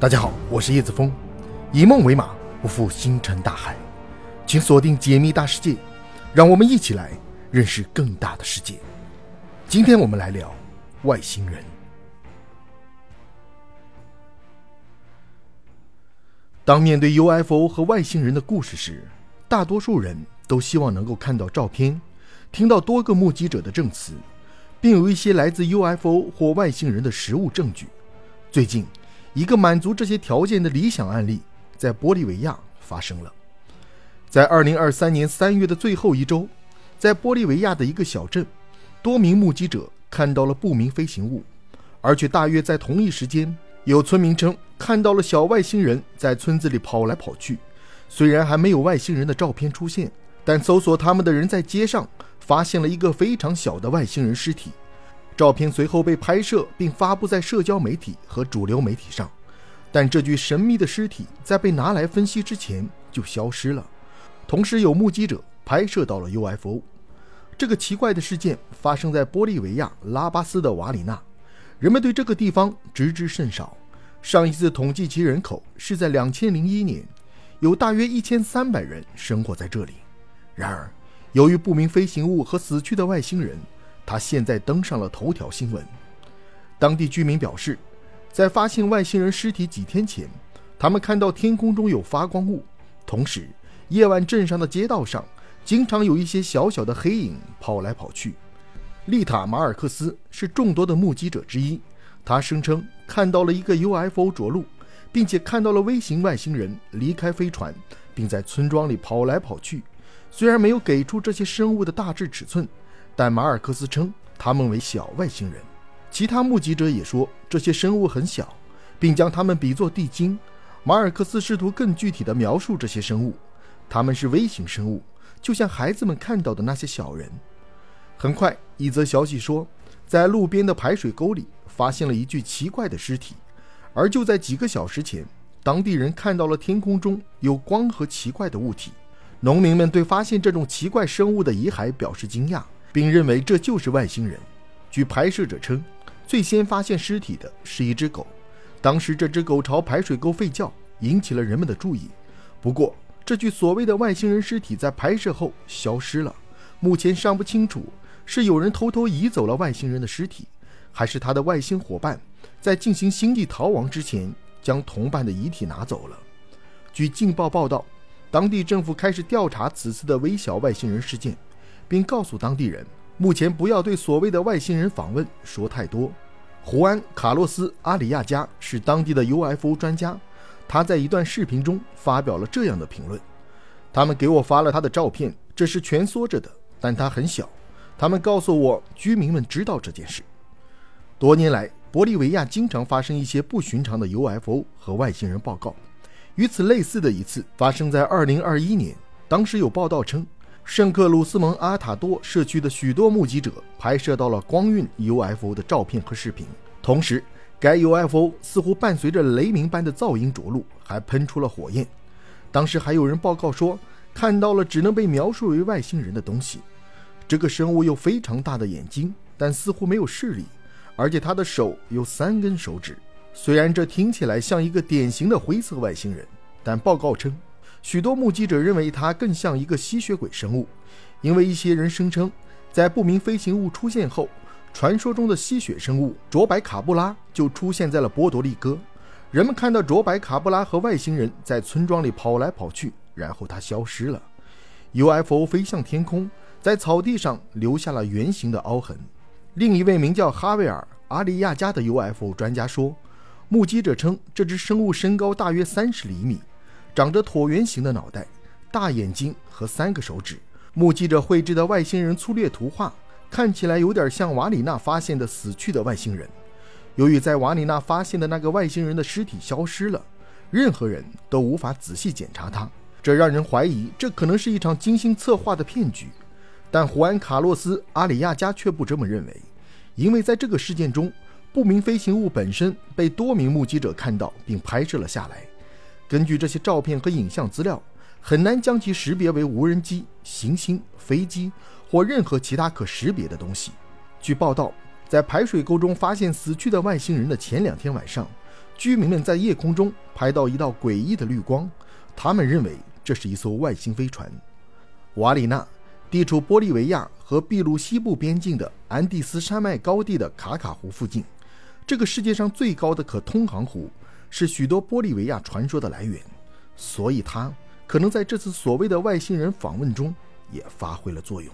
[0.00, 1.10] 大家好，我是叶子峰，
[1.72, 2.30] 以梦为马，
[2.62, 3.74] 不负星辰大海，
[4.46, 5.74] 请锁定解密大世界，
[6.32, 7.10] 让我们一起来
[7.50, 8.76] 认识更大的世界。
[9.68, 10.54] 今天我们来聊
[11.02, 11.64] 外星人。
[16.64, 19.02] 当面对 UFO 和外星人的故事时，
[19.48, 22.00] 大多数人都希望能够看到照片，
[22.52, 24.12] 听到多个目击者的证词，
[24.80, 27.88] 并有一些来自 UFO 或外星人的实物证据。
[28.52, 28.86] 最近。
[29.34, 31.40] 一个满足这些条件的理想案例
[31.76, 33.32] 在玻利维亚发生了。
[34.28, 36.48] 在二零二三年三月的最后一周，
[36.98, 38.44] 在玻利维亚的一个小镇，
[39.02, 41.42] 多名目击者看到了不明飞行物，
[42.00, 47.58] 而且大约在同一时间，有村民称看到了小外星人在村子里跑来跑去。
[48.08, 50.10] 虽然还没有外星人的照片出现，
[50.44, 52.08] 但搜索他们的人在街上
[52.40, 54.72] 发现了一个非常小的外星人尸体。
[55.38, 59.30] 照片随后被拍摄并发布在社交媒体和主流媒体上，
[59.92, 63.86] 但这具神秘的尸体在被拿来分析之前就消失了。
[64.48, 66.82] 同时，有目击者拍摄到了 UFO。
[67.56, 71.22] 这个奇怪的事件发生在玻利维亚拉巴斯的瓦里纳，
[71.78, 73.76] 人们对这个地方知之甚少。
[74.20, 77.06] 上一次统计其人口是在2001年，
[77.60, 79.92] 有大约1300人生活在这里。
[80.56, 80.90] 然而，
[81.30, 83.56] 由于不明飞行物和死去的外星人。
[84.08, 85.84] 他现在登上了头条新闻。
[86.78, 87.78] 当地居民表示，
[88.32, 90.26] 在发现外星人尸体几天前，
[90.78, 92.64] 他们看到天空中有发光物，
[93.04, 93.50] 同时
[93.90, 95.22] 夜晚镇上的街道上
[95.62, 98.34] 经常有一些小小的黑影跑来跑去。
[99.04, 101.78] 丽塔·马尔克斯是众多的目击者之一，
[102.24, 104.64] 他声称看到了一个 UFO 着陆，
[105.12, 107.74] 并且看到了微型外星人离开飞船，
[108.14, 109.82] 并在村庄里跑来跑去。
[110.30, 112.66] 虽然没有给出这些生物的大致尺寸。
[113.18, 115.60] 但马尔克斯称他们为小外星人，
[116.08, 118.54] 其他目击者也说这些生物很小，
[118.96, 120.38] 并将它们比作地精。
[120.84, 123.34] 马尔克斯试图更具体地描述这些生物，
[123.90, 125.02] 他们是微型生物，
[125.42, 127.28] 就像孩子们看到的那些小人。
[128.16, 129.66] 很快，一则消息说，
[130.06, 133.34] 在路边的排水沟里发现了一具奇怪的尸体，
[133.94, 135.26] 而就在几个小时前，
[135.64, 138.92] 当地人看到了天空中有光和奇怪的物体。
[139.40, 142.62] 农民们对发现这种奇怪生物的遗骸表示惊讶。
[142.98, 144.36] 并认为这就是外星人。
[144.90, 145.80] 据拍摄者称，
[146.26, 148.26] 最先发现尸体的是一只狗，
[148.80, 152.10] 当时这只狗朝排水沟吠叫，引起了人们的注意。
[152.60, 152.92] 不过，
[153.24, 156.34] 这具所谓的外星人尸体在拍摄后消失了。
[156.80, 157.86] 目前尚不清楚
[158.26, 160.48] 是有人偷偷移走了外星人的尸体，
[160.90, 162.20] 还是他的外星伙伴
[162.60, 166.18] 在进行星际逃亡之前将同伴的遗体拿走了。
[166.92, 167.86] 据《镜报》报道，
[168.28, 171.36] 当地政府开始调查此次的微小外星人事件。
[171.88, 176.12] 并告诉当地人，目前不要对所谓的外星人访问说太多。
[176.62, 180.18] 胡安·卡洛斯·阿里亚加是当地的 UFO 专家，
[180.68, 183.18] 他在一段视频中发表了这样的评论
[183.90, 187.48] ：“他们给我发了他的照片，这是蜷缩着的，但它很小。
[187.96, 190.22] 他们告诉我，居民们知道这件事。
[191.18, 195.74] 多年来，玻利维亚经常发生一些不寻常的 UFO 和外星人报告。
[196.34, 198.94] 与此类似的一次发生在2021年，
[199.26, 200.26] 当时有报道称。”
[200.68, 206.46] 圣克鲁斯蒙阿塔多社区的许多目击者拍摄到了光晕 UFO 的照片和视频，
[206.82, 207.24] 同时
[207.58, 211.88] 该 UFO 似乎伴随着雷鸣般的噪音着陆，还喷出了火焰。
[212.52, 213.78] 当时还有人报告说
[214.12, 216.60] 看到了只能被描述为外星人的东西。
[217.26, 220.44] 这个生物有非常大的眼睛，但似乎没有视力，
[220.96, 222.94] 而且它的手有三根手指。
[223.32, 226.26] 虽然这听起来像一个典型的灰色外星人，
[226.62, 227.34] 但报告称。
[227.82, 230.66] 许多目击者认为它更像一个吸血鬼生物，
[231.20, 232.30] 因为一些人声称，
[232.72, 234.28] 在不明飞行物出现后，
[234.72, 238.78] 传说中的吸血生物卓白卡布拉就出现在了波多黎各。
[239.30, 244.22] 人们看到卓白卡布拉和外星人在村庄里跑来跑去，然后它消失了。
[244.92, 246.30] UFO 飞向天空，
[246.62, 248.98] 在草地上留下了圆形的凹痕。
[249.54, 252.94] 另一位名叫哈维尔·阿里亚加的 UFO 专家说，
[253.48, 256.40] 目击者称这只生物身高大约三十厘米。
[256.98, 258.26] 长着椭圆形的脑袋、
[258.72, 260.36] 大眼睛和三个手指。
[260.74, 262.92] 目击者绘制的外星人粗略图画
[263.30, 266.28] 看起来有点像瓦里纳发现的死去的外星人。
[266.96, 270.04] 由于在瓦里纳发现的那个外星人的尸体消失了，
[270.50, 272.68] 任何人都无法仔细检查它，
[273.00, 276.08] 这让人怀疑这可能是一场精心策划的骗局。
[276.68, 279.36] 但胡安·卡洛斯·阿里亚加却不这么认为，
[279.94, 281.12] 因为在这个事件中，
[281.52, 285.47] 不明飞行物本身被多名目击者看到并拍摄了下来。
[286.08, 287.80] 根据这些照片和影像资料，
[288.20, 291.52] 很难将其识别为无人机、行星、飞机
[291.90, 293.72] 或任何其他可识别的东西。
[294.20, 294.72] 据报道，
[295.06, 298.26] 在排水沟中发现死去的外星人的前两天晚上，
[298.76, 301.70] 居民们在夜空中拍到一道诡异的绿光，
[302.16, 304.30] 他们认为这是一艘外星飞船。
[305.14, 305.66] 瓦里纳，
[306.10, 311.22] 地处玻利维亚和秘鲁西部边境的安第斯山脉高地的卡卡湖附近，
[311.86, 313.90] 这个世界上最高的可通航湖，
[314.30, 316.20] 是许多玻利维亚传说的来源，
[316.76, 317.52] 所以他
[317.86, 320.14] 可能在这次所谓的外星人访问中
[320.50, 321.52] 也发挥了作用。